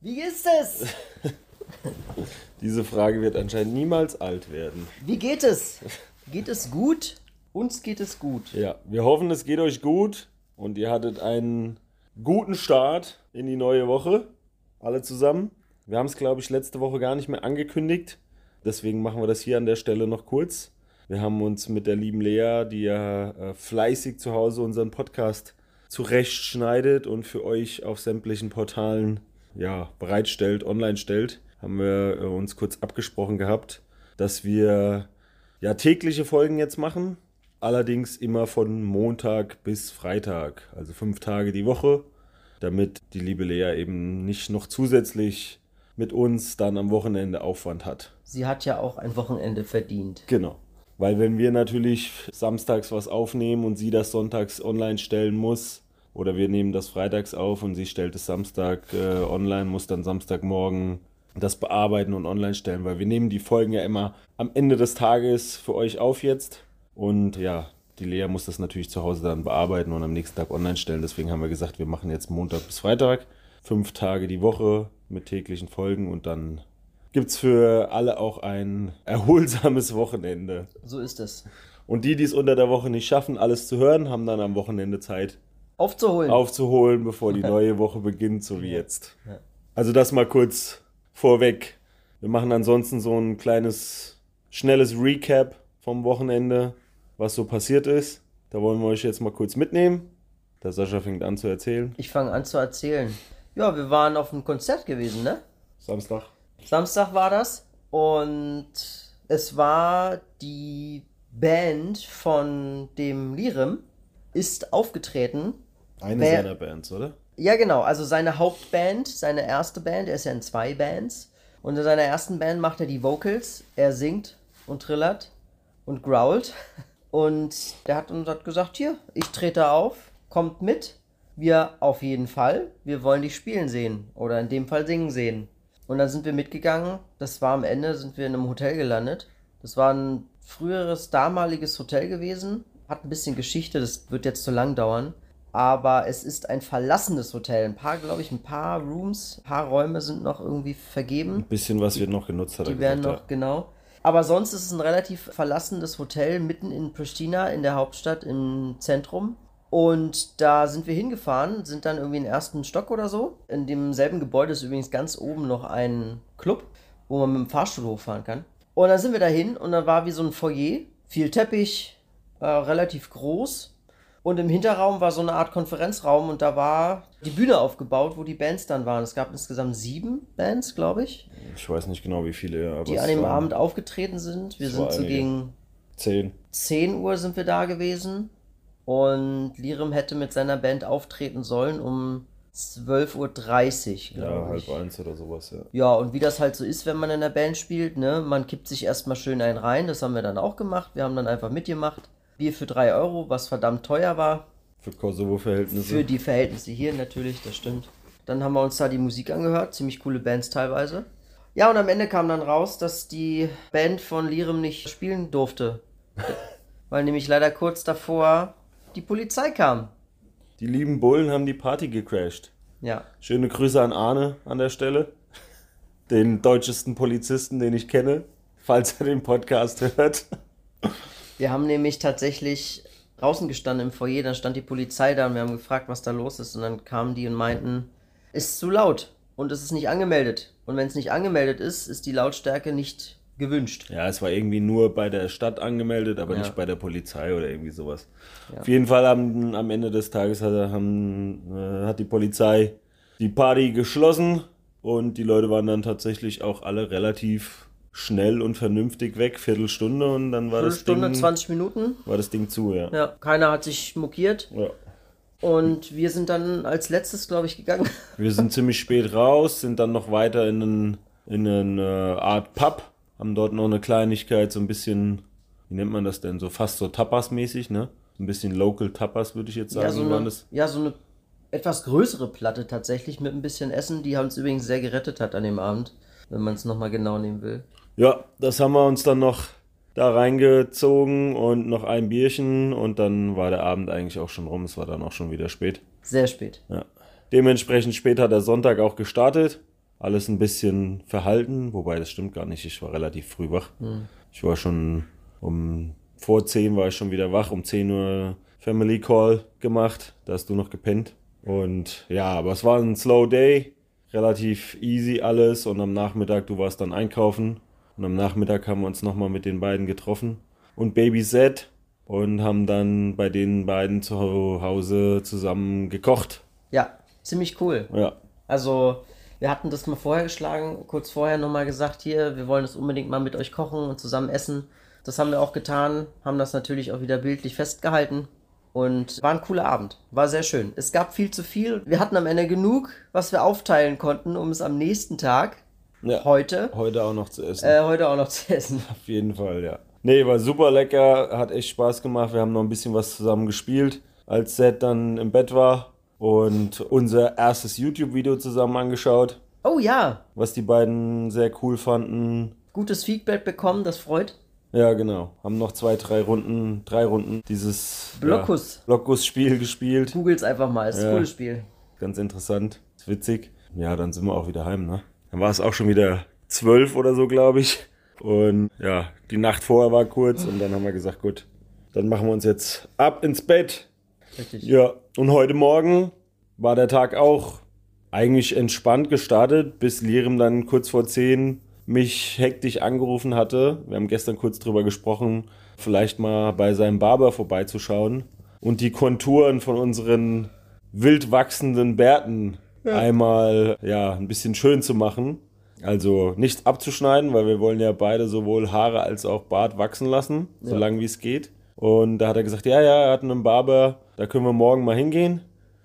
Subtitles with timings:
[0.00, 0.84] Wie ist es?
[2.60, 4.86] Diese Frage wird anscheinend niemals alt werden.
[5.04, 5.80] Wie geht es?
[6.30, 7.16] Geht es gut?
[7.52, 8.52] Uns geht es gut.
[8.52, 11.80] Ja, wir hoffen, es geht euch gut und ihr hattet einen
[12.22, 14.28] guten Start in die neue Woche.
[14.80, 15.50] Alle zusammen.
[15.86, 18.18] Wir haben es, glaube ich, letzte Woche gar nicht mehr angekündigt.
[18.64, 20.72] Deswegen machen wir das hier an der Stelle noch kurz.
[21.08, 25.54] Wir haben uns mit der lieben Lea, die ja äh, fleißig zu Hause unseren Podcast
[25.88, 29.20] zurechtschneidet und für euch auf sämtlichen Portalen
[29.56, 33.82] ja, bereitstellt, online stellt, haben wir äh, uns kurz abgesprochen gehabt,
[34.16, 35.08] dass wir
[35.60, 37.16] ja tägliche Folgen jetzt machen.
[37.60, 42.04] Allerdings immer von Montag bis Freitag, also fünf Tage die Woche,
[42.60, 45.58] damit die liebe Lea eben nicht noch zusätzlich
[45.96, 48.12] mit uns dann am Wochenende Aufwand hat.
[48.22, 50.22] Sie hat ja auch ein Wochenende verdient.
[50.26, 50.58] Genau.
[50.98, 55.82] Weil wenn wir natürlich samstags was aufnehmen und sie das sonntags online stellen muss,
[56.16, 60.02] oder wir nehmen das freitags auf und sie stellt es Samstag äh, online, muss dann
[60.02, 61.00] Samstagmorgen
[61.34, 64.94] das bearbeiten und online stellen, weil wir nehmen die Folgen ja immer am Ende des
[64.94, 66.64] Tages für euch auf jetzt.
[66.94, 70.50] Und ja, die Lea muss das natürlich zu Hause dann bearbeiten und am nächsten Tag
[70.50, 71.02] online stellen.
[71.02, 73.26] Deswegen haben wir gesagt, wir machen jetzt Montag bis Freitag,
[73.62, 76.62] fünf Tage die Woche mit täglichen Folgen und dann
[77.12, 80.66] gibt es für alle auch ein erholsames Wochenende.
[80.82, 81.44] So ist es.
[81.86, 84.54] Und die, die es unter der Woche nicht schaffen, alles zu hören, haben dann am
[84.54, 85.38] Wochenende Zeit,
[85.78, 86.30] Aufzuholen.
[86.30, 89.14] aufzuholen, bevor die neue Woche beginnt, so wie jetzt.
[89.74, 90.80] Also das mal kurz
[91.12, 91.78] vorweg.
[92.20, 94.18] Wir machen ansonsten so ein kleines,
[94.50, 96.74] schnelles Recap vom Wochenende,
[97.18, 98.22] was so passiert ist.
[98.50, 100.10] Da wollen wir euch jetzt mal kurz mitnehmen.
[100.62, 101.94] Der Sascha fängt an zu erzählen.
[101.98, 103.14] Ich fange an zu erzählen.
[103.54, 105.42] Ja, wir waren auf einem Konzert gewesen, ne?
[105.78, 106.22] Samstag.
[106.64, 108.66] Samstag war das und
[109.28, 113.80] es war die Band von dem Lirim
[114.32, 115.54] ist aufgetreten.
[116.00, 117.14] Eine Wer- seiner Bands, oder?
[117.36, 121.30] Ja, genau, also seine Hauptband, seine erste Band, er ist ja in zwei Bands.
[121.62, 124.36] Und in seiner ersten Band macht er die Vocals, er singt
[124.66, 125.30] und trillert
[125.84, 126.54] und growlt.
[127.12, 127.54] Und
[127.86, 129.96] der hat uns hat gesagt, hier, ich trete auf,
[130.28, 130.98] kommt mit.
[131.34, 135.48] Wir auf jeden Fall, wir wollen dich spielen sehen oder in dem Fall singen sehen.
[135.86, 139.28] Und dann sind wir mitgegangen, das war am Ende, sind wir in einem Hotel gelandet.
[139.62, 144.50] Das war ein früheres, damaliges Hotel gewesen, hat ein bisschen Geschichte, das wird jetzt zu
[144.50, 145.14] lang dauern.
[145.56, 147.64] Aber es ist ein verlassenes Hotel.
[147.64, 151.36] Ein paar, glaube ich, ein paar Rooms, ein paar Räume sind noch irgendwie vergeben.
[151.36, 153.68] Ein bisschen was wird noch genutzt, hat er Die werden noch, genau.
[154.02, 158.76] Aber sonst ist es ein relativ verlassenes Hotel mitten in Pristina, in der Hauptstadt, im
[158.80, 159.36] Zentrum.
[159.70, 163.38] Und da sind wir hingefahren, sind dann irgendwie im ersten Stock oder so.
[163.48, 166.64] In demselben Gebäude ist übrigens ganz oben noch ein Club,
[167.08, 168.44] wo man mit dem Fahrstuhl hochfahren kann.
[168.74, 171.96] Und dann sind wir dahin und dann war wie so ein Foyer, viel Teppich,
[172.40, 173.72] äh, relativ groß.
[174.26, 178.24] Und im Hinterraum war so eine Art Konferenzraum und da war die Bühne aufgebaut, wo
[178.24, 179.04] die Bands dann waren.
[179.04, 181.52] Es gab insgesamt sieben Bands, glaube ich Ja.
[181.54, 184.58] Ich weiß nicht genau, wie viele, aber die an dem Abend aufgetreten sind.
[184.58, 185.52] Wir sind so gegen
[185.94, 186.32] Zehn.
[186.50, 188.30] 10 Uhr sind wir da gewesen
[188.84, 194.72] und Lirim hätte mit seiner Band auftreten sollen um 12.30 Uhr, Ja, glaube halb ich.
[194.72, 195.60] eins oder sowas, ja.
[195.70, 198.48] Ja, und wie das halt so ist, wenn man in der Band spielt, ne, man
[198.48, 200.90] kippt sich erstmal schön einen rein, das haben wir dann auch gemacht.
[200.94, 202.02] Wir haben dann einfach mitgemacht.
[202.36, 204.46] Bier für 3 Euro, was verdammt teuer war.
[204.80, 205.88] Für Kosovo-Verhältnisse.
[205.88, 207.88] Für die Verhältnisse hier natürlich, das stimmt.
[208.24, 211.06] Dann haben wir uns da die Musik angehört, ziemlich coole Bands teilweise.
[211.54, 215.80] Ja, und am Ende kam dann raus, dass die Band von Lirim nicht spielen durfte.
[216.90, 218.54] Weil nämlich leider kurz davor
[218.94, 219.88] die Polizei kam.
[220.60, 222.52] Die lieben Bullen haben die Party gecrashed.
[222.80, 225.12] Ja, Schöne Grüße an Arne an der Stelle.
[226.10, 228.24] Den deutschesten Polizisten, den ich kenne,
[228.56, 230.26] falls er den Podcast hört.
[231.38, 232.84] Wir haben nämlich tatsächlich
[233.18, 236.10] draußen gestanden im Foyer, dann stand die Polizei da und wir haben gefragt, was da
[236.10, 236.54] los ist.
[236.56, 237.88] Und dann kamen die und meinten,
[238.32, 240.52] ist zu laut und es ist nicht angemeldet.
[240.66, 243.90] Und wenn es nicht angemeldet ist, ist die Lautstärke nicht gewünscht.
[243.90, 246.40] Ja, es war irgendwie nur bei der Stadt angemeldet, aber Ja.
[246.40, 248.08] nicht bei der Polizei oder irgendwie sowas.
[248.58, 252.72] Auf jeden Fall am, am Ende des Tages hat, haben, äh, hat die Polizei
[253.18, 254.42] die Party geschlossen
[254.82, 260.30] und die Leute waren dann tatsächlich auch alle relativ schnell und vernünftig weg, Viertelstunde und
[260.30, 261.96] dann war das Viertelstunde, Ding, 20 Minuten.
[262.04, 262.90] war das Ding zu, ja.
[262.92, 264.50] Ja, keiner hat sich mokiert.
[264.54, 264.68] ja.
[265.40, 267.86] Und wir sind dann als letztes, glaube ich, gegangen.
[268.16, 270.96] Wir sind ziemlich spät raus, sind dann noch weiter in, einen,
[271.26, 272.82] in eine Art Pub,
[273.18, 275.20] haben dort noch eine Kleinigkeit, so ein bisschen,
[275.68, 277.90] wie nennt man das denn, so fast so Tapas-mäßig, ne?
[278.18, 279.86] Ein bisschen Local Tapas, würde ich jetzt sagen.
[279.86, 280.46] Ja, so eine, das.
[280.50, 280.94] ja, so eine
[281.50, 285.42] etwas größere Platte tatsächlich mit ein bisschen Essen, die uns übrigens sehr gerettet hat an
[285.42, 285.92] dem Abend,
[286.30, 287.62] wenn man es nochmal genau nehmen will.
[287.96, 289.44] Ja, das haben wir uns dann noch
[289.94, 294.64] da reingezogen und noch ein Bierchen und dann war der Abend eigentlich auch schon rum.
[294.64, 295.80] Es war dann auch schon wieder spät.
[296.02, 296.62] Sehr spät.
[296.68, 296.84] Ja.
[297.32, 299.60] Dementsprechend spät hat der Sonntag auch gestartet.
[299.98, 302.66] Alles ein bisschen verhalten, wobei das stimmt gar nicht.
[302.66, 303.70] Ich war relativ früh wach.
[304.30, 305.04] Ich war schon
[305.40, 310.14] um vor 10 war ich schon wieder wach, um 10 Uhr Family Call gemacht.
[310.24, 311.14] Da hast du noch gepennt.
[311.42, 313.74] Und ja, aber es war ein Slow Day,
[314.12, 315.66] relativ easy alles.
[315.66, 317.60] Und am Nachmittag, du warst dann einkaufen.
[317.96, 320.38] Und am Nachmittag haben wir uns nochmal mit den beiden getroffen.
[320.74, 321.68] Und Baby Z
[322.04, 326.42] und haben dann bei den beiden zu Hause zusammen gekocht.
[326.70, 327.88] Ja, ziemlich cool.
[327.92, 328.12] Ja,
[328.46, 329.04] Also,
[329.38, 333.10] wir hatten das mal vorher geschlagen, kurz vorher nochmal gesagt, hier, wir wollen das unbedingt
[333.10, 334.68] mal mit euch kochen und zusammen essen.
[335.04, 338.28] Das haben wir auch getan, haben das natürlich auch wieder bildlich festgehalten.
[338.72, 339.98] Und war ein cooler Abend.
[340.10, 340.74] War sehr schön.
[340.76, 341.80] Es gab viel zu viel.
[341.86, 345.56] Wir hatten am Ende genug, was wir aufteilen konnten, um es am nächsten Tag,
[346.10, 346.24] ja.
[346.24, 347.66] heute, Heute auch noch zu essen.
[347.68, 348.82] äh, heute auch noch zu essen.
[348.90, 349.78] Auf jeden Fall, ja.
[350.02, 352.32] Nee, war super lecker, hat echt Spaß gemacht.
[352.32, 356.80] Wir haben noch ein bisschen was zusammen gespielt, als Seth dann im Bett war und
[356.80, 362.54] unser erstes YouTube-Video zusammen angeschaut, Oh ja, was die beiden sehr cool fanden.
[362.72, 364.38] gutes Feedback bekommen, das freut.
[364.72, 365.32] Ja, genau.
[365.42, 368.76] Haben noch zwei, drei Runden, drei Runden dieses Blockus.
[368.76, 370.12] Ja, Blockus-Spiel gespielt.
[370.12, 371.12] Googles einfach mal, ist ein Ja.
[371.14, 371.64] cooles Spiel.
[371.98, 373.50] Ganz interessant, ist witzig.
[373.74, 375.02] Ja, dann sind wir auch wieder heim, ne?
[375.30, 377.78] Dann war es auch schon wieder zwölf oder so, glaube ich.
[378.20, 381.46] Und ja, die Nacht vorher war kurz und dann haben wir gesagt, gut,
[381.92, 383.88] dann machen wir uns jetzt ab ins Bett.
[384.38, 384.62] Richtig.
[384.62, 386.12] Ja, und heute Morgen
[386.56, 387.60] war der Tag auch
[388.10, 393.82] eigentlich entspannt gestartet, bis Lirim dann kurz vor 10 mich hektisch angerufen hatte.
[393.86, 398.24] Wir haben gestern kurz drüber gesprochen, vielleicht mal bei seinem Barber vorbeizuschauen
[398.60, 400.50] und die Konturen von unseren
[400.92, 405.38] wild wachsenden Bärten einmal ja, ein bisschen schön zu machen.
[405.82, 410.48] Also nicht abzuschneiden, weil wir wollen ja beide sowohl Haare als auch Bart wachsen lassen,
[410.62, 411.50] solange wie es geht.
[411.76, 414.84] Und da hat er gesagt, ja, ja, er hat einen Barber, da können wir morgen
[414.84, 415.42] mal hingehen.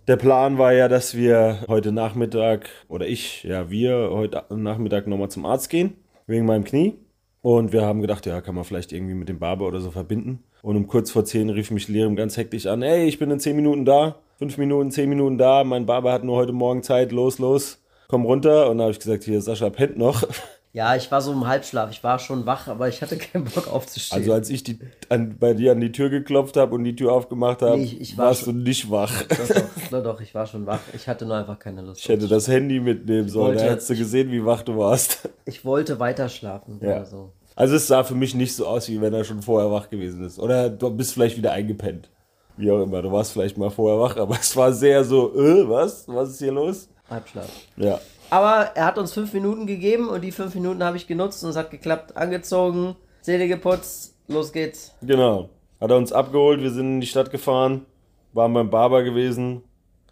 [0.08, 5.30] Der Plan war ja, dass wir heute Nachmittag, oder ich, ja, wir heute Nachmittag nochmal
[5.30, 5.96] zum Arzt gehen,
[6.26, 6.98] wegen meinem Knie.
[7.42, 10.44] Und wir haben gedacht, ja, kann man vielleicht irgendwie mit dem Barber oder so verbinden.
[10.62, 13.40] Und um kurz vor 10 rief mich Lirim ganz hektisch an, ey, ich bin in
[13.40, 17.12] 10 Minuten da, 5 Minuten, 10 Minuten da, mein Barber hat nur heute Morgen Zeit,
[17.12, 17.78] los, los,
[18.08, 18.72] komm runter.
[18.72, 20.24] Und da habe ich gesagt, hier, Sascha pennt noch.
[20.74, 21.92] Ja, ich war so im Halbschlaf.
[21.92, 24.18] Ich war schon wach, aber ich hatte keinen Bock aufzustehen.
[24.22, 24.80] Also als ich die,
[25.10, 28.28] an, bei dir an die Tür geklopft habe und die Tür aufgemacht habe, Nee, war
[28.28, 29.12] warst schon- du nicht wach.
[29.24, 29.38] doch,
[29.92, 30.80] doch, doch, ich war schon wach.
[30.96, 32.00] Ich hatte nur einfach keine Lust.
[32.00, 35.28] Ich hätte das Handy mitnehmen sollen, da hättest du gesehen, wie wach du warst.
[35.44, 36.92] Ich wollte weiter schlafen Ja.
[36.96, 37.34] oder so.
[37.58, 40.24] Also es sah für mich nicht so aus, wie wenn er schon vorher wach gewesen
[40.24, 40.40] ist.
[40.40, 42.10] Oder du bist vielleicht wieder eingepennt.
[42.58, 45.68] Wie auch immer, du warst vielleicht mal vorher wach, aber es war sehr so, äh,
[45.68, 46.08] was?
[46.08, 46.90] Was ist hier los?
[47.10, 47.50] Halbschlaf.
[47.78, 48.00] Ja.
[48.30, 51.50] Aber er hat uns fünf Minuten gegeben und die fünf Minuten habe ich genutzt und
[51.50, 52.16] es hat geklappt.
[52.16, 54.94] Angezogen, Zähne geputzt, los geht's.
[55.02, 55.50] Genau.
[55.82, 57.86] Hat er uns abgeholt, wir sind in die Stadt gefahren,
[58.34, 59.64] waren beim Barber gewesen,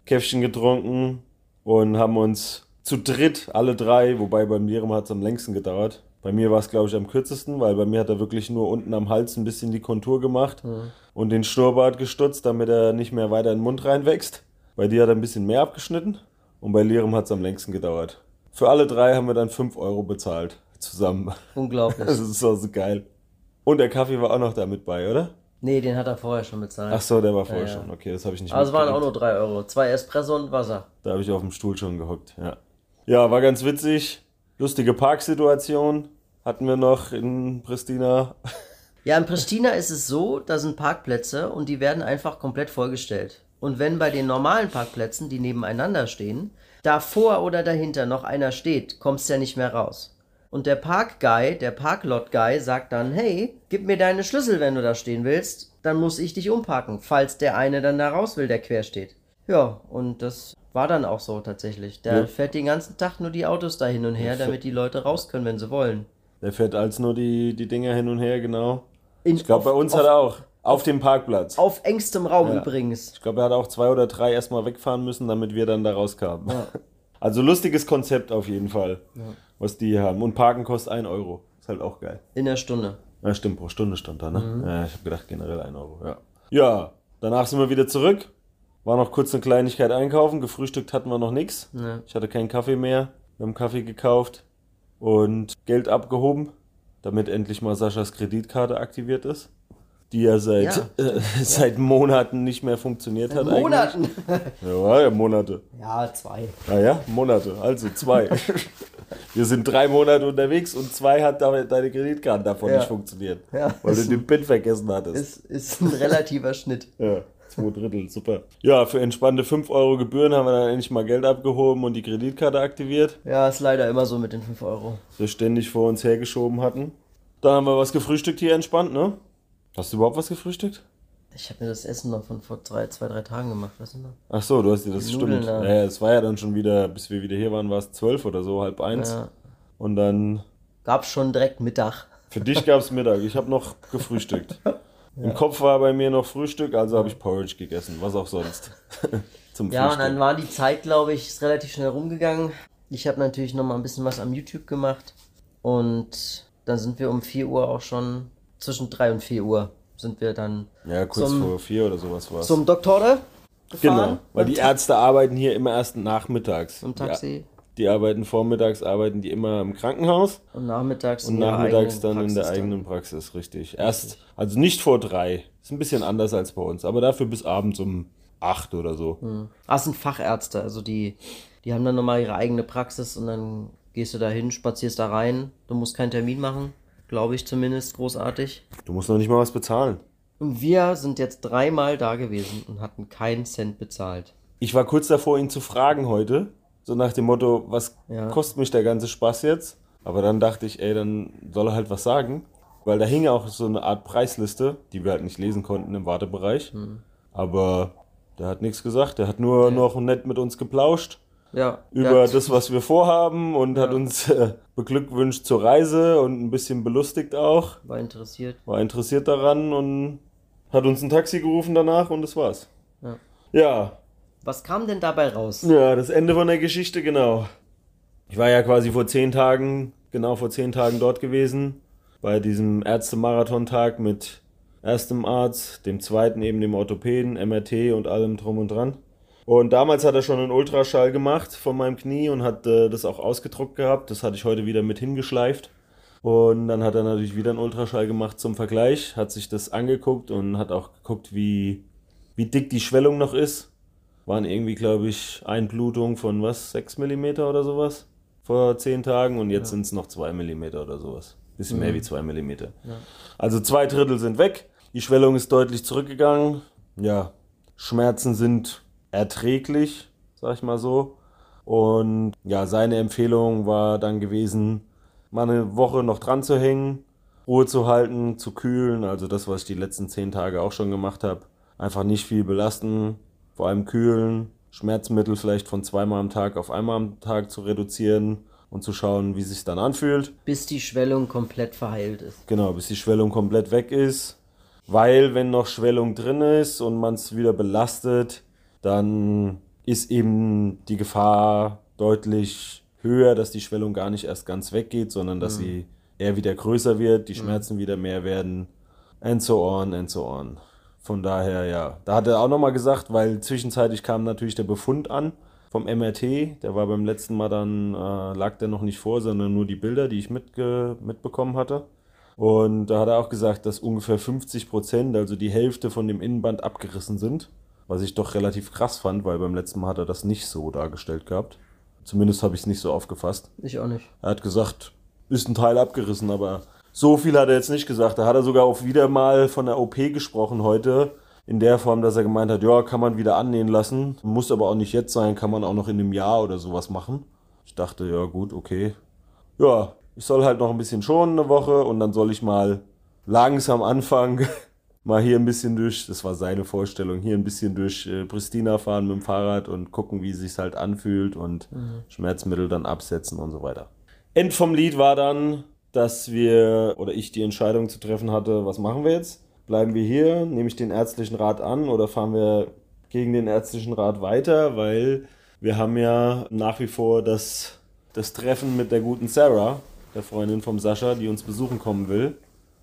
[0.04, 1.22] Käffchen getrunken
[1.64, 6.02] und haben uns zu dritt, alle drei, wobei bei Mirem hat es am längsten gedauert.
[6.22, 8.68] Bei mir war es, glaube ich, am kürzesten, weil bei mir hat er wirklich nur
[8.68, 10.62] unten am Hals ein bisschen die Kontur gemacht
[11.14, 14.42] und den Schnurrbart gestutzt, damit er nicht mehr weiter in den Mund reinwächst.
[14.76, 16.18] Bei dir hat er ein bisschen mehr abgeschnitten
[16.60, 18.20] und bei Lirum hat es am längsten gedauert.
[18.52, 20.58] Für alle drei haben wir dann 5 Euro bezahlt.
[20.78, 21.32] Zusammen.
[21.54, 22.06] Unglaublich.
[22.06, 23.06] Das ist so, so geil.
[23.64, 25.30] Und der Kaffee war auch noch da mit bei, oder?
[25.62, 26.92] nee, den hat er vorher schon bezahlt.
[26.94, 27.90] Ach so, der war vorher Ja, schon.
[27.90, 29.64] Okay, das habe ich nicht es waren auch nur drei Euro.
[29.64, 30.86] Zwei Espresso und Wasser.
[31.02, 32.56] Da habe ich auf dem Stuhl schon gehockt, ja.
[33.06, 34.22] Ja, war ganz witzig.
[34.60, 36.10] Lustige Parksituation
[36.44, 38.34] hatten wir noch in Pristina.
[39.04, 43.40] Ja, in Pristina ist es so, da sind Parkplätze und die werden einfach komplett vollgestellt.
[43.58, 46.50] Und wenn bei den normalen Parkplätzen, die nebeneinander stehen,
[46.82, 50.18] davor oder dahinter noch einer steht, kommst du ja nicht mehr raus.
[50.50, 54.94] Und der Parkguy, der Parklot-Guy sagt dann, hey, gib mir deine Schlüssel, wenn du da
[54.94, 58.58] stehen willst, dann muss ich dich umparken, falls der eine dann da raus will, der
[58.58, 59.16] quer steht.
[59.46, 62.02] Ja, und das war dann auch so tatsächlich.
[62.02, 62.26] Der Ja.
[62.26, 65.28] fährt den ganzen Tag nur die Autos da hin und her, damit die Leute raus
[65.28, 66.06] können, wenn sie wollen.
[66.42, 68.84] Der fährt als nur die, die Dinger hin und her, genau.
[69.24, 70.38] In, Ich glaube, bei uns hat er auch.
[70.62, 71.58] Auf dem Parkplatz.
[71.58, 72.60] Auf engstem Raum Ja.
[72.60, 73.12] übrigens.
[73.14, 75.92] Ich glaube, er hat auch zwei oder drei erstmal wegfahren müssen, damit wir dann da
[75.92, 76.46] rauskamen.
[77.22, 79.00] Also lustiges Konzept auf jeden Fall,
[79.58, 80.22] was die hier haben.
[80.22, 81.44] Und Parken kostet 1 Euro.
[81.60, 82.20] Ist halt auch geil.
[82.34, 82.96] In der Stunde.
[83.22, 84.38] Ja, stimmt, pro Stunde stand da, ne?
[84.40, 84.64] Mhm.
[84.66, 86.16] Ja, ich habe gedacht, generell 1 Euro, ja.
[86.48, 88.30] Ja, danach sind wir wieder zurück.
[88.84, 90.40] War noch kurz eine Kleinigkeit einkaufen.
[90.40, 91.68] Gefrühstückt hatten wir noch nichts.
[91.72, 92.02] Ne.
[92.06, 93.08] Ich hatte keinen Kaffee mehr.
[93.36, 94.44] Wir haben Kaffee gekauft
[94.98, 96.50] und Geld abgehoben,
[97.02, 99.48] damit endlich mal Saschas Kreditkarte aktiviert ist.
[100.12, 101.04] Die ja seit, Ja.
[101.04, 103.46] äh, seit Monaten nicht mehr funktioniert hat.
[103.46, 103.60] eigentlich.
[103.60, 104.10] Monaten.
[104.62, 105.60] Ja, ja, Monate.
[105.78, 106.48] Ja, zwei.
[106.66, 108.28] Naja, Monate, also zwei.
[109.34, 112.78] Wir sind drei Monate unterwegs und zwei hat deine Kreditkarte davon Ja.
[112.78, 113.40] nicht funktioniert.
[113.52, 115.16] Ja, weil du den PIN vergessen hattest.
[115.16, 116.88] Ist, ist ein relativer Schnitt.
[116.98, 118.42] Ja, zwei Drittel, super.
[118.62, 122.02] Ja, für entspannte 5 Euro Gebühren haben wir dann endlich mal Geld abgehoben und die
[122.02, 124.98] Kreditkarte aktiviert, Ja, ist leider immer so mit den 5 Euro.
[125.14, 126.92] die wir ständig vor uns hergeschoben hatten.
[127.40, 129.14] Dann haben wir was gefrühstückt hier entspannt, ne?
[129.76, 130.82] Hast du überhaupt was gefrühstückt?
[131.34, 133.98] Ich habe mir das Essen noch von vor drei, zwei, drei Tagen gemacht, weißt du
[133.98, 134.10] noch?
[134.30, 135.64] Ach so, du hast dir das Nudeln, stimmt.
[135.64, 135.84] ja.
[135.84, 138.42] Es war ja dann schon wieder, bis wir wieder hier waren, war es zwölf oder
[138.42, 139.10] so, halb eins.
[139.10, 139.28] Ja.
[139.78, 140.42] Und dann
[140.84, 142.06] Gab's schon direkt Mittag.
[142.30, 143.20] Für dich gab es Mittag.
[143.20, 144.58] Ich habe noch gefrühstückt.
[145.22, 147.96] Im Kopf war bei mir noch Frühstück, also habe ich Porridge gegessen.
[148.00, 148.70] Was auch sonst.
[149.52, 152.52] Zum Ja, und dann war die Zeit, glaube ich, ist relativ schnell rumgegangen.
[152.88, 155.14] Ich habe natürlich noch mal ein bisschen was am YouTube gemacht.
[155.62, 160.20] Und dann sind wir um 4 Uhr auch schon, zwischen 3 und 4 Uhr sind
[160.20, 162.46] wir dann ja, kurz zum- vor vier oder sowas war es.
[162.46, 163.18] zum Doktore
[163.82, 164.18] Genau, gefahren.
[164.32, 166.82] weil Mit die Ärzte arbeiten hier immer erst nachmittags.
[166.82, 167.44] Im Taxi.
[167.44, 172.34] Die, die arbeiten vormittags, arbeiten die immer im Krankenhaus Und nachmittags und nachmittags dann in
[172.34, 173.78] der Praxis eigenen Praxis, richtig.
[173.78, 175.44] Erst, also nicht vor drei.
[175.62, 178.06] Ist ein bisschen anders als bei uns, aber dafür bis abends um
[178.38, 179.18] acht oder so.
[179.66, 181.16] Ah, es sind Fachärzte, also die,
[181.64, 185.08] die haben dann nochmal ihre eigene Praxis und dann gehst du da hin, spazierst da
[185.08, 185.50] rein.
[185.66, 186.72] Du musst keinen Termin machen,
[187.08, 188.66] glaube ich zumindest, großartig.
[188.84, 190.00] Du musst noch nicht mal was bezahlen.
[190.38, 194.34] Und wir sind jetzt dreimal da gewesen und hatten keinen Cent bezahlt.
[194.58, 196.48] Ich war kurz davor, ihn zu fragen heute.
[196.82, 198.26] So nach dem Motto, was Ja.
[198.28, 199.78] kostet mich der ganze Spaß jetzt?
[200.04, 202.44] Aber dann dachte ich, ey, dann soll er halt was sagen.
[202.84, 206.06] Weil da hing auch so eine Art Preisliste, die wir halt nicht lesen konnten im
[206.06, 206.72] Wartebereich.
[206.72, 207.02] Hm.
[207.32, 207.92] Aber
[208.38, 209.18] der hat nichts gesagt.
[209.18, 211.18] Der hat nur noch nett mit uns geplauscht
[211.52, 211.78] Ja.
[211.90, 216.50] über ja, das, was wir vorhaben und hat uns äh, beglückwünscht zur Reise und ein
[216.50, 217.76] bisschen belustigt auch.
[217.84, 218.56] War interessiert.
[218.64, 220.20] War interessiert daran und
[220.72, 222.66] hat uns ein Taxi gerufen danach und das war's.
[223.02, 223.16] Ja.
[223.52, 223.92] ja
[224.42, 225.62] Was kam denn dabei raus?
[225.68, 227.46] ja, das Ende von der Geschichte, genau.
[228.30, 231.82] Ich war ja quasi vor zehn Tagen, genau vor zehn Tagen dort gewesen,
[232.22, 234.40] bei diesem Ärzte-Marathon-Tag mit
[234.82, 238.96] erstem Arzt, dem zweiten eben dem Orthopäden, MRT und allem drum und dran.
[239.44, 243.04] Und damals hat er schon einen Ultraschall gemacht von meinem Knie und hat äh, das
[243.04, 244.10] auch ausgedruckt gehabt.
[244.10, 245.70] Das hatte ich heute wieder mit hingeschleift.
[246.22, 250.30] Und dann hat er natürlich wieder einen Ultraschall gemacht zum Vergleich, hat sich das angeguckt
[250.30, 251.84] und hat auch geguckt, wie,
[252.36, 253.69] wie dick die Schwellung noch ist
[254.30, 258.06] waren irgendwie, glaube ich, Einblutung von was, 6 mm oder sowas
[258.44, 261.36] vor 10 Tagen und jetzt sind es noch 2 mm oder sowas.
[261.58, 262.52] Bisschen mehr wie 2 mm.
[263.38, 266.62] Also zwei Drittel sind weg, die Schwellung ist deutlich zurückgegangen.
[266.96, 267.32] Ja,
[267.74, 271.18] Schmerzen sind erträglich, sag ich mal so.
[271.64, 274.82] Und ja, seine Empfehlung war dann gewesen,
[275.32, 277.04] mal eine Woche noch dran zu hängen,
[277.48, 280.92] Ruhe zu halten, zu kühlen, also das, was ich die letzten 10 Tage auch schon
[280.92, 281.40] gemacht habe.
[281.78, 283.16] Einfach nicht viel belasten,
[283.60, 288.38] vor allem kühlen, Schmerzmittel vielleicht von zweimal am Tag auf einmal am Tag zu reduzieren
[288.70, 290.32] und zu schauen, wie sich dann anfühlt.
[290.46, 292.46] Bis die Schwellung komplett verheilt ist.
[292.46, 294.38] Genau, bis die Schwellung komplett weg ist.
[294.86, 298.44] Weil wenn noch Schwellung drin ist und man es wieder belastet,
[298.80, 305.12] dann ist eben die Gefahr deutlich höher, dass die Schwellung gar nicht erst ganz weggeht,
[305.12, 305.84] sondern dass sie
[306.16, 308.68] eher wieder größer wird, die Schmerzen wieder mehr werden.
[309.20, 310.56] And so on, and so on.
[311.00, 311.98] Von daher, ja.
[312.04, 315.32] Da hat er auch nochmal gesagt, weil zwischenzeitlich kam natürlich der Befund an
[315.70, 316.62] vom MRT.
[316.62, 319.76] Der war beim letzten Mal dann, äh, lag der noch nicht vor, sondern nur die
[319.76, 321.86] Bilder, die ich mitge mitbekommen hatte.
[322.36, 326.20] Und da hat er auch gesagt, dass ungefähr 50 Prozent, also die Hälfte von dem
[326.20, 327.50] Innenband abgerissen sind.
[327.86, 330.70] Was ich doch relativ krass fand, weil beim letzten Mal hat er das nicht so
[330.70, 331.58] dargestellt gehabt.
[332.04, 333.50] Zumindest habe ich es nicht so aufgefasst.
[333.58, 334.04] Ich auch nicht.
[334.22, 334.92] Er hat gesagt,
[335.28, 338.18] ist ein Teil abgerissen, aber so viel hat er jetzt nicht gesagt.
[338.18, 341.12] Da hat er sogar auch wieder mal von der OP gesprochen heute.
[341.46, 344.16] In der Form, dass er gemeint hat, ja, kann man wieder annähen lassen.
[344.22, 346.90] Muss aber auch nicht jetzt sein, kann man auch noch in einem Jahr oder sowas
[346.90, 347.24] machen.
[347.64, 348.94] Ich dachte, ja gut, okay.
[349.58, 352.80] Ja, ich soll halt noch ein bisschen schonen eine Woche und dann soll ich mal
[353.26, 354.46] langsam anfangen,
[355.04, 358.78] mal hier ein bisschen durch, das war seine Vorstellung, hier ein bisschen durch äh, Pristina
[358.78, 361.68] fahren mit dem Fahrrad und gucken, wie sich's halt anfühlt und
[362.08, 363.88] Schmerzmittel dann absetzen und so weiter.
[364.34, 368.78] End vom Lied war dann, dass wir oder ich die Entscheidung zu treffen hatte, was
[368.78, 369.42] machen wir jetzt?
[369.66, 372.68] Bleiben wir hier, nehme ich den ärztlichen Rat an oder fahren wir
[373.08, 375.28] gegen den ärztlichen Rat weiter, weil
[375.60, 377.78] wir haben ja nach wie vor das,
[378.12, 379.80] das Treffen mit der guten Sarah,
[380.14, 382.36] der Freundin vom Sascha, die uns besuchen kommen will.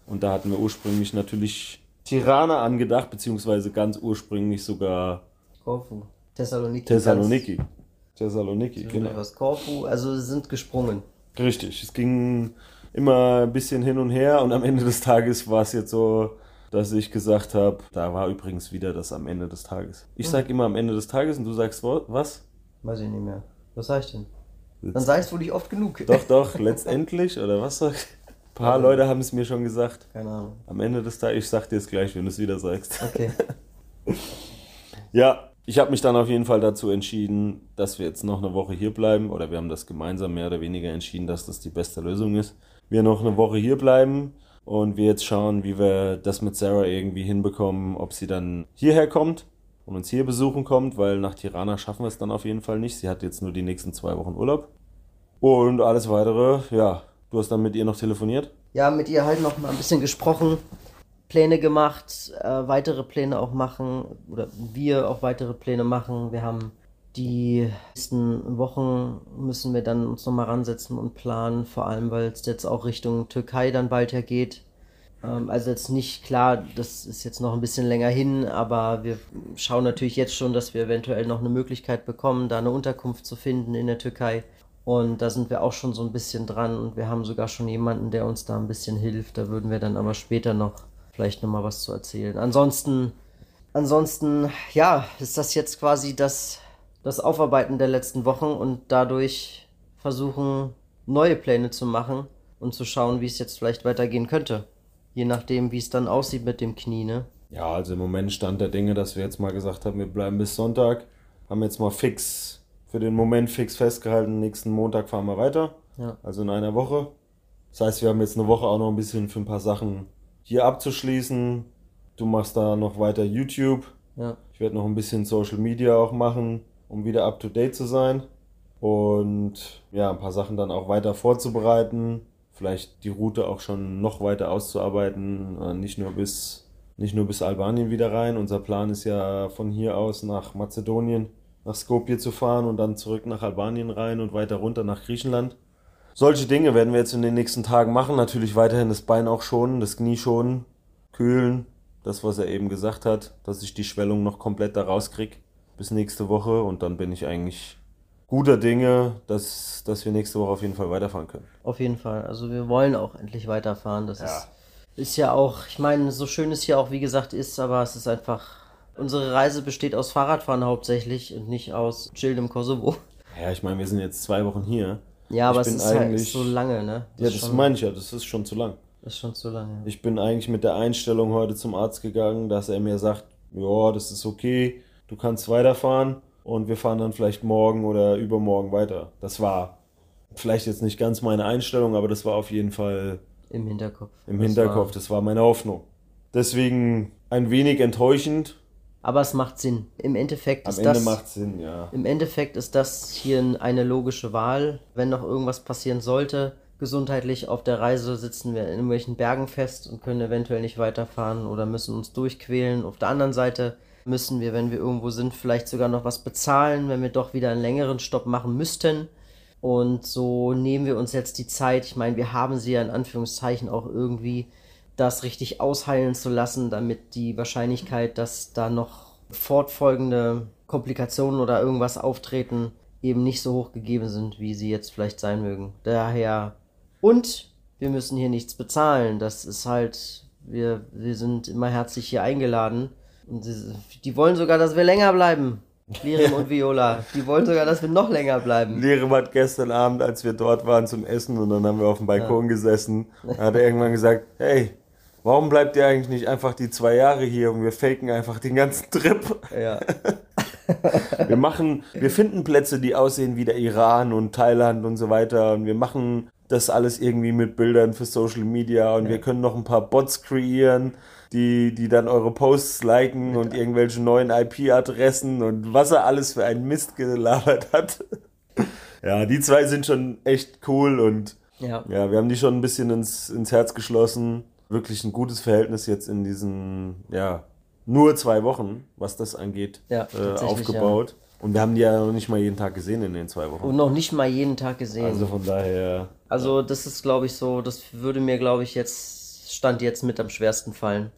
[0.06, 5.24] Und da hatten wir ursprünglich natürlich Tirana angedacht, beziehungsweise ganz ursprünglich sogar
[5.66, 6.04] Korfu.
[6.36, 6.86] Thessaloniki.
[6.86, 7.58] Thessaloniki.
[8.16, 9.10] Thessaloniki, Genau.
[9.36, 11.04] Korfu, also sind gesprungen.
[11.38, 11.84] Richtig.
[11.84, 12.52] Es ging
[12.98, 16.38] immer ein bisschen hin und her und am Ende des Tages war es jetzt so,
[16.72, 20.08] dass ich gesagt habe, da war übrigens wieder das am Ende des Tages.
[20.16, 22.44] Ich sag immer am Ende des Tages und du sagst was?
[22.82, 23.44] Weiß ich nicht mehr.
[23.76, 24.26] Was sag ich denn?
[24.82, 26.04] Dann sag ich's wohl nicht oft genug.
[26.08, 28.08] Doch, doch, letztendlich, oder was sag ich?
[28.28, 30.08] Ein paar Leute haben es mir schon gesagt.
[30.12, 30.54] Keine Ahnung.
[30.66, 33.00] Am Ende des Tages, ich sag dir es gleich, wenn du es wieder sagst.
[33.04, 33.32] Okay.
[35.14, 38.54] Ja, ich habe mich dann auf jeden Fall dazu entschieden, dass wir jetzt noch eine
[38.54, 39.32] Woche hier bleiben.
[39.32, 42.56] Oder wir haben das gemeinsam mehr oder weniger entschieden, dass das die beste Lösung ist.
[42.90, 46.86] Wir noch eine Woche hier bleiben und wir jetzt schauen, wie wir das mit Sarah
[46.86, 49.46] irgendwie hinbekommen, ob sie dann hierher kommt
[49.86, 52.80] und uns hier besuchen kommt, weil nach Tirana schaffen wir es dann auf jeden Fall
[52.80, 52.98] nicht.
[52.98, 54.70] Sie hat jetzt nur die nächsten zwei Wochen Urlaub.
[55.40, 58.52] Und alles weitere, ja, du hast dann mit ihr noch telefoniert.
[58.74, 60.58] Ja, mit ihr halt noch mal ein bisschen gesprochen,
[61.30, 66.32] Pläne gemacht, äh, weitere Pläne auch machen oder wir auch weitere Pläne machen.
[66.32, 66.72] Wir haben
[67.18, 72.28] die nächsten Wochen müssen wir dann uns noch mal ransetzen und planen, vor allem weil
[72.28, 74.62] es jetzt auch Richtung Türkei dann bald ja geht.
[75.24, 79.18] Ähm, also jetzt nicht klar, das ist jetzt noch ein bisschen länger hin, aber wir
[79.56, 83.36] schauen natürlich jetzt schon, dass wir eventuell noch eine Möglichkeit bekommen, da eine Unterkunft zu
[83.36, 84.44] finden in der Türkei.
[84.86, 87.68] Und da sind wir auch schon so ein bisschen dran und wir haben sogar schon
[87.68, 89.38] jemanden, der uns da ein bisschen hilft.
[89.38, 90.76] Da würden wir dann aber später noch
[91.12, 92.38] vielleicht noch mal was zu erzählen.
[92.38, 93.12] Ansonsten,
[93.74, 96.60] ansonsten, ja, ist das jetzt quasi das,
[97.04, 100.74] das Aufarbeiten der letzten Wochen und dadurch versuchen,
[101.06, 102.28] neue Pläne zu machen
[102.60, 104.66] und zu schauen, wie es jetzt vielleicht weitergehen könnte.
[105.14, 107.26] Je nachdem, wie es dann aussieht mit dem Knie, ne?
[107.50, 110.38] Ja, also im Moment stand der Dinge, dass wir jetzt mal gesagt haben, wir bleiben
[110.38, 111.06] bis Sonntag.
[111.50, 115.76] Haben jetzt mal fix, für den Moment fix festgehalten, nächsten Montag fahren wir weiter.
[115.98, 116.18] Ja.
[116.24, 117.08] Also in einer Woche.
[117.72, 120.08] Das heißt, wir haben jetzt eine Woche auch noch ein bisschen für ein paar Sachen
[120.44, 121.66] hier abzuschließen.
[122.16, 123.86] Du machst da noch weiter YouTube.
[124.16, 124.36] Ja.
[124.54, 127.86] Ich werde noch ein bisschen Social Media auch machen, um wieder up to date zu
[127.86, 128.24] sein.
[128.80, 132.22] Und ja, ein paar Sachen dann auch weiter vorzubereiten.
[132.52, 135.62] Vielleicht die Route auch schon noch weiter auszuarbeiten.
[135.62, 138.38] äh, Nicht nur bis, nicht nur bis Albanien wieder rein.
[138.38, 141.30] Unser Plan ist ja von hier aus nach Mazedonien,
[141.66, 145.56] nach Skopje zu fahren und dann zurück nach Albanien rein und weiter runter nach Griechenland.
[146.14, 148.16] Solche Dinge werden wir jetzt in den nächsten Tagen machen.
[148.16, 150.66] Natürlich weiterhin das Bein auch schonen, das Knie schonen,
[151.12, 151.66] kühlen.
[152.04, 155.42] Das, was er eben gesagt hat, dass ich die Schwellung noch komplett da rauskrieg
[155.78, 156.62] bis nächste Woche.
[156.64, 157.78] Und dann bin ich eigentlich
[158.28, 161.48] guter Dinge, dass, dass wir nächste Woche auf jeden Fall weiterfahren können.
[161.64, 162.26] Auf jeden Fall.
[162.26, 164.08] Also wir wollen auch endlich weiterfahren.
[164.08, 164.26] Das Ja.
[164.26, 164.48] ist,
[164.96, 167.96] ist ja auch, ich meine, so schön es hier auch wie gesagt ist, aber es
[167.96, 168.44] ist einfach,
[168.98, 172.96] unsere Reise besteht aus Fahrradfahren hauptsächlich und nicht aus Chillen im Kosovo.
[173.42, 175.00] Ja, ich meine, wir sind jetzt zwei Wochen hier.
[175.30, 177.06] Ja, aber Ich es ist halt eigentlich- so lange, ne?
[177.18, 178.74] Ja, ist das meine ich ja, das ist schon zu lang.
[179.04, 179.84] ist schon zu lange.
[179.86, 183.92] Ich bin eigentlich mit der Einstellung heute zum Arzt gegangen, dass er mir sagt, ja,
[183.92, 189.12] das ist okay, du kannst weiterfahren und wir fahren dann vielleicht morgen oder übermorgen weiter.
[189.22, 189.78] Das war
[190.36, 194.12] vielleicht jetzt nicht ganz meine Einstellung, aber das war auf jeden Fall Im Hinterkopf.
[194.28, 195.82] im Das Hinterkopf, War, das war meine Hoffnung.
[196.34, 198.58] Deswegen ein wenig enttäuschend.
[199.02, 199.88] aber es macht Sinn.
[199.98, 201.04] Im Endeffekt Am ist Ende das.
[201.04, 201.88] macht Sinn, ja.
[201.92, 204.80] Im Endeffekt ist das hier eine logische Wahl.
[204.96, 209.88] Wenn noch irgendwas passieren sollte, gesundheitlich auf der Reise sitzen wir in irgendwelchen Bergen fest
[209.90, 212.86] und können eventuell nicht weiterfahren oder müssen uns durchquälen.
[212.86, 216.90] Auf der anderen Seite müssen wir, wenn wir irgendwo sind, vielleicht sogar noch was bezahlen,
[216.90, 219.08] wenn wir doch wieder einen längeren Stopp machen müssten.
[219.62, 221.86] Und so nehmen wir uns jetzt die Zeit.
[221.86, 224.48] Ich meine, wir haben sie ja in Anführungszeichen auch irgendwie
[224.96, 231.98] das richtig ausheilen zu lassen, damit die Wahrscheinlichkeit, dass da noch fortfolgende Komplikationen oder irgendwas
[231.98, 235.74] auftreten, eben nicht so hoch gegeben sind, wie sie jetzt vielleicht sein mögen.
[235.84, 236.56] Daher
[237.02, 239.20] und wir müssen hier nichts bezahlen.
[239.20, 242.90] Das ist halt, wir, wir sind immer herzlich hier eingeladen.
[243.30, 245.62] Und sie, die wollen sogar, dass wir länger bleiben.
[246.04, 247.04] Lirim und Viola.
[247.14, 248.82] Die wollen sogar, dass wir noch länger bleiben.
[248.82, 251.98] Lirim hat gestern Abend, als wir dort waren zum Essen und dann haben wir auf
[251.98, 254.72] dem Balkon gesessen, hat er irgendwann gesagt, hey,
[255.24, 258.56] warum bleibt ihr eigentlich nicht einfach die zwei Jahre hier und wir faken einfach den
[258.56, 259.24] ganzen Trip?
[259.58, 259.80] Ja.
[261.28, 265.54] Wir machen, wir finden Plätze, die aussehen wie der Iran und Thailand und so weiter
[265.54, 269.56] und wir machen das alles irgendwie mit Bildern für Social Media und wir können noch
[269.56, 270.96] ein paar Bots kreieren,
[271.34, 276.46] die, die dann eure Posts liken und irgendwelche neuen IP-Adressen und was er alles für
[276.46, 278.04] einen Mist gelabert hat.
[279.04, 281.86] Ja, die zwei sind schon echt cool und Ja.
[281.88, 284.44] ja, wir haben die schon ein bisschen ins, ins Herz geschlossen.
[284.70, 287.44] Wirklich ein gutes Verhältnis jetzt in diesen, ja,
[287.86, 291.16] nur zwei Wochen, was das angeht, Ja, äh, aufgebaut.
[291.40, 293.64] Und wir haben die ja noch nicht mal jeden Tag gesehen in den zwei Wochen.
[293.64, 295.06] Und noch nicht mal jeden Tag gesehen.
[295.06, 299.17] Also von daher, Also das ist, glaube ich, so, das würde mir, glaube ich, jetzt,
[299.54, 301.12] Stand jetzt mit am schwersten fallen,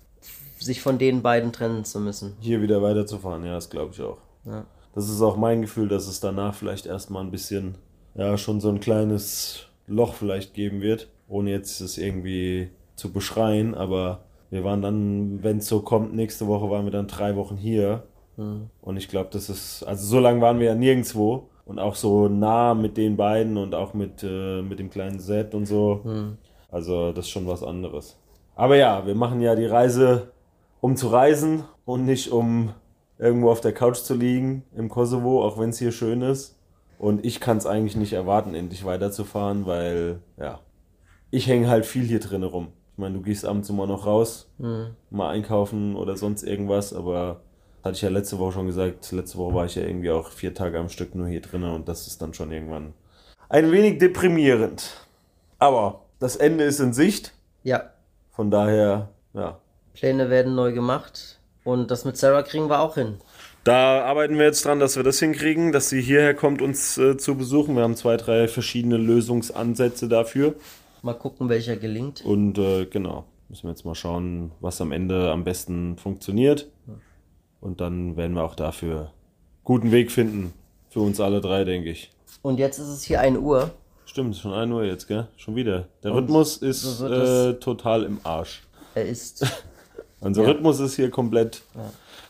[0.60, 2.36] sich von den beiden trennen zu müssen.
[2.40, 4.18] hier wieder weiterzufahren, ja, das glaube ich auch.
[4.46, 4.66] Ja.
[4.96, 7.76] Das ist auch mein Gefühl, dass es danach vielleicht erstmal ein bisschen,
[8.16, 13.76] ja, schon so ein kleines Loch vielleicht geben wird, ohne jetzt es irgendwie zu beschreien,
[13.76, 17.56] aber wir waren dann, wenn es so kommt, nächste Woche waren wir dann drei Wochen
[17.56, 18.04] hier.
[18.82, 22.30] Und ich glaube, das ist, also so lange waren wir ja nirgendwo und auch so
[22.30, 26.02] nah mit den beiden und auch mit, äh, mit dem kleinen Set und so.
[26.72, 28.18] Also das ist schon was anderes.
[28.56, 30.32] Aber ja, wir machen ja die Reise,
[30.82, 32.74] um zu reisen und nicht um
[33.18, 36.58] irgendwo auf der Couch zu liegen im Kosovo, auch wenn es hier schön ist.
[36.98, 40.60] Und ich kann es eigentlich nicht erwarten, endlich weiterzufahren, weil ja,
[41.32, 42.70] ich hänge halt viel hier drin rum.
[42.94, 44.52] Ich meine, du gehst abends immer noch raus,
[45.10, 47.42] mal einkaufen oder sonst irgendwas, aber
[47.82, 50.54] hatte ich ja letzte Woche schon gesagt, letzte Woche war ich ja irgendwie auch vier
[50.54, 52.94] Tage am Stück nur hier drin und das ist dann schon irgendwann
[53.48, 55.08] ein wenig deprimierend.
[55.60, 57.92] Aber das Ende ist in Sicht, Ja,
[58.32, 59.60] von daher, ja.
[59.94, 61.40] Pläne werden neu gemacht.
[61.66, 63.18] Und das mit Sarah kriegen wir auch hin.
[63.66, 67.18] Da arbeiten wir jetzt dran, dass wir das hinkriegen, dass sie hierher kommt, uns äh,
[67.18, 67.76] zu besuchen.
[67.76, 70.56] Wir haben zwei, drei verschiedene Lösungsansätze dafür.
[71.02, 72.24] Mal gucken, welcher gelingt.
[72.26, 76.70] Und äh, genau, müssen wir jetzt mal schauen, was am Ende am besten funktioniert.
[77.60, 79.12] Und dann werden wir auch dafür
[79.64, 80.54] guten Weg finden.
[80.90, 82.10] Für uns alle drei, denke ich.
[82.42, 83.72] Und jetzt ist es hier 1 Uhr.
[84.10, 85.28] Stimmt, schon 1 Uhr jetzt, gell?
[85.38, 85.86] Schon wieder.
[86.04, 88.64] Der Rhythmus ist so äh, total im Arsch.
[88.96, 89.46] Er ist.
[90.20, 91.62] Unser Rhythmus ist hier komplett.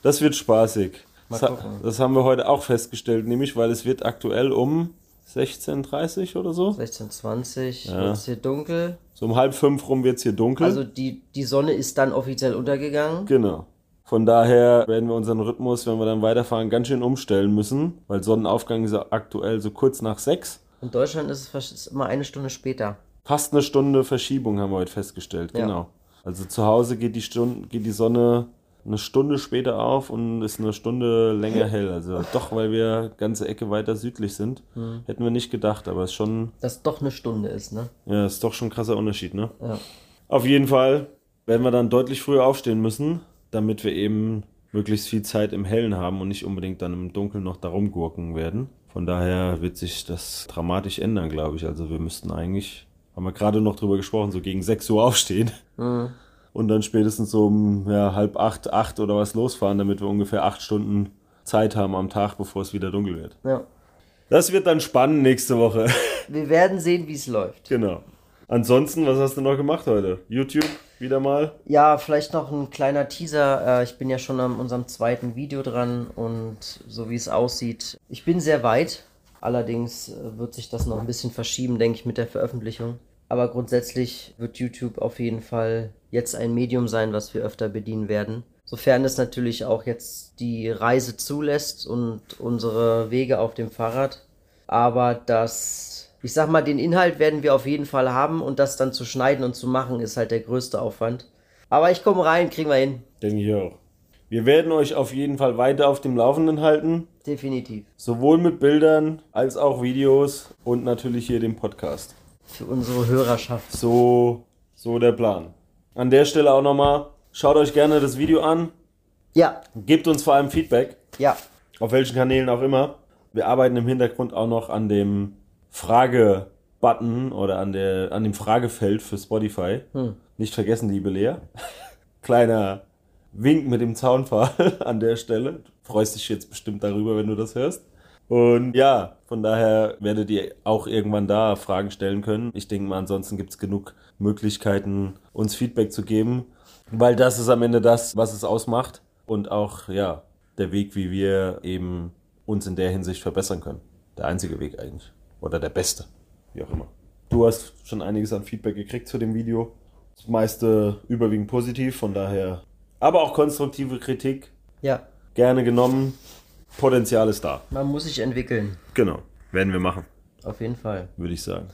[0.04, 1.00] Das wird spaßig.
[1.30, 4.94] Mal Das, das haben wir heute auch festgestellt, nämlich weil es wird aktuell um
[5.34, 6.72] 16.30 oder so.
[6.72, 8.02] 16.20 Ja.
[8.02, 8.98] wird es hier dunkel.
[9.14, 10.66] So um halb fünf rum wird es hier dunkel.
[10.66, 13.26] Also die, die Sonne ist dann offiziell untergegangen.
[13.26, 13.68] Genau.
[14.04, 18.22] Von daher werden wir unseren Rhythmus, wenn wir dann weiterfahren, ganz schön umstellen müssen, weil
[18.22, 20.60] Sonnenaufgang ist ja aktuell so kurz nach sechs.
[20.82, 22.98] In Deutschland ist es immer eine Stunde später.
[23.24, 25.52] Fast eine Stunde Verschiebung haben wir heute festgestellt.
[25.54, 25.66] Ja.
[25.66, 25.90] Genau.
[26.24, 28.48] Also zu Hause geht die, Stunde, geht die Sonne
[28.86, 31.92] eine Stunde später auf und ist eine Stunde länger hell.
[31.92, 34.64] Also doch, weil wir ganze Ecke weiter südlich sind.
[34.74, 35.04] Hm.
[35.06, 37.90] Hätten wir nicht gedacht, aber es ist schon, Dass doch eine Stunde ist, ne?
[38.06, 39.52] ja, ist doch schon ein krasser Unterschied, ne?
[39.62, 39.80] Ja.
[40.28, 41.08] Auf jeden Fall
[41.46, 45.96] werden wir dann deutlich früher aufstehen müssen, damit wir eben möglichst viel Zeit im Hellen
[45.96, 48.70] haben und nicht unbedingt dann im Dunkeln noch darum gurken werden.
[48.92, 51.66] Von daher wird sich das dramatisch ändern, glaube ich.
[51.66, 55.52] Also wir müssten eigentlich, haben wir gerade noch drüber gesprochen, so gegen 6 Uhr aufstehen
[55.78, 60.44] und dann spätestens so um ja, halb acht, acht oder was losfahren, damit wir ungefähr
[60.44, 61.12] acht Stunden
[61.44, 63.38] Zeit haben am Tag, bevor es wieder dunkel wird.
[63.44, 63.64] ja.
[64.30, 65.88] Das wird dann spannend nächste Woche.
[66.28, 67.68] Wir werden sehen, wie es läuft.
[67.68, 68.04] genau.
[68.48, 70.20] Ansonsten, was hast du noch gemacht heute?
[70.30, 70.66] YouTube
[71.00, 71.54] wieder mal?
[71.66, 73.80] Ja, vielleicht noch ein kleiner Teaser.
[73.80, 76.58] Äh, Ich bin ja schon an unserem zweiten Video dran und
[76.88, 79.04] so wie es aussieht, ich bin sehr weit.
[79.42, 83.00] Allerdings äh, wird sich das noch ein bisschen verschieben, denke ich, mit der Veröffentlichung.
[83.30, 88.10] Aber grundsätzlich wird YouTube auf jeden Fall jetzt ein Medium sein, was wir öfter bedienen
[88.10, 88.44] werden.
[88.66, 94.26] Sofern es natürlich auch jetzt die Reise zulässt und unsere Wege auf dem Fahrrad.
[94.68, 98.78] Aber das, ich sag mal, den Inhalt werden wir auf jeden Fall haben und das
[98.78, 101.28] dann zu schneiden und zu machen ist halt der größte Aufwand.
[101.70, 103.04] Aber ich komme rein, kriegen wir hin.
[103.22, 103.78] Denke ich auch.
[104.28, 107.08] Wir werden euch auf jeden Fall weiter auf dem Laufenden halten.
[107.26, 107.86] Definitiv.
[107.96, 112.16] Sowohl mit Bildern als auch Videos und natürlich hier dem Podcast.
[112.44, 113.72] Für unsere Hörerschaft.
[113.72, 115.54] So, so der Plan.
[115.96, 118.70] An der Stelle auch nochmal, schaut euch gerne das Video an.
[119.34, 121.38] Ja, Gebt uns vor allem Feedback, ja,
[121.80, 122.96] auf welchen Kanälen auch immer.
[123.32, 125.34] Wir arbeiten im Hintergrund auch noch an dem
[125.70, 129.82] Frage-Button oder an, der, an dem Fragefeld für Spotify.
[130.38, 131.36] Nicht vergessen, liebe Lea.
[132.22, 132.84] Kleiner
[133.32, 135.54] Wink mit dem Zaunpfahl an der Stelle.
[135.54, 137.86] Du freust dich jetzt bestimmt darüber, wenn du das hörst.
[138.28, 142.52] Und ja, von daher werdet ihr auch irgendwann da Fragen stellen können.
[142.54, 146.46] Ich denke mal, ansonsten gibt es genug Möglichkeiten, uns Feedback zu geben,
[146.92, 150.24] weil das ist am Ende das, was es ausmacht und auch, ja,
[150.60, 152.12] der Weg, wie wir eben
[152.46, 153.82] uns in der Hinsicht verbessern können.
[154.18, 155.12] Der einzige Weg eigentlich.
[155.42, 156.06] Oder der beste,
[156.54, 156.88] wie auch immer.
[157.30, 159.74] Du hast schon einiges an Feedback gekriegt zu dem Video.
[160.16, 162.64] Das meiste überwiegend positiv, von daher.
[163.00, 165.02] Aber auch konstruktive Kritik ja.
[165.36, 166.14] gerne genommen.
[166.78, 167.62] Potenzial ist da.
[167.70, 168.78] Man muss sich entwickeln.
[168.94, 169.20] Genau.
[169.52, 170.06] Werden wir machen,
[170.44, 171.08] Auf jeden Fall.
[171.18, 171.70] würde ich sagen.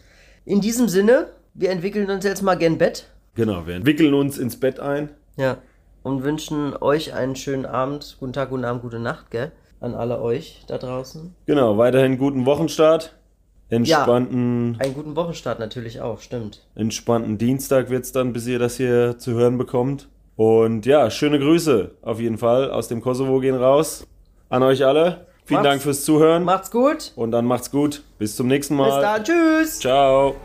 [0.46, 3.10] In diesem Sinne, wir entwickeln uns jetzt mal gen Bett.
[3.34, 5.10] Genau, wir entwickeln uns ins Bett ein.
[5.36, 5.58] Ja.
[6.04, 8.16] Und wünschen euch einen schönen Abend.
[8.20, 9.52] Guten Tag, guten Abend, gute Nacht, gell?
[9.82, 11.36] An alle euch da draußen.
[11.46, 13.14] Genau, weiterhin guten Wochenstart.
[13.70, 16.62] Entspannten, Einen guten Wochenstart natürlich auch, stimmt.
[16.76, 20.08] entspannten Dienstag wird's dann, bis ihr das hier zu hören bekommt.
[20.36, 24.06] Und ja, schöne Grüße auf jeden Fall aus dem Kosovo gehen raus.
[24.50, 25.26] An euch alle.
[25.46, 26.44] Vielen Macht's- Dank fürs Zuhören.
[26.44, 27.12] Macht's gut.
[27.16, 28.04] Und dann macht's gut.
[28.20, 29.02] Bis zum nächsten Bis Mal.
[29.02, 29.24] dann.
[29.24, 29.80] Tschüss.
[29.80, 30.36] Ciao.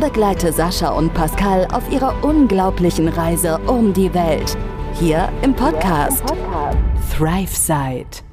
[0.00, 4.56] Begleite Sascha und Pascal auf ihrer unglaublichen Reise um die Welt.
[4.94, 6.22] Hier im Podcast.
[7.16, 8.23] ThriveSide.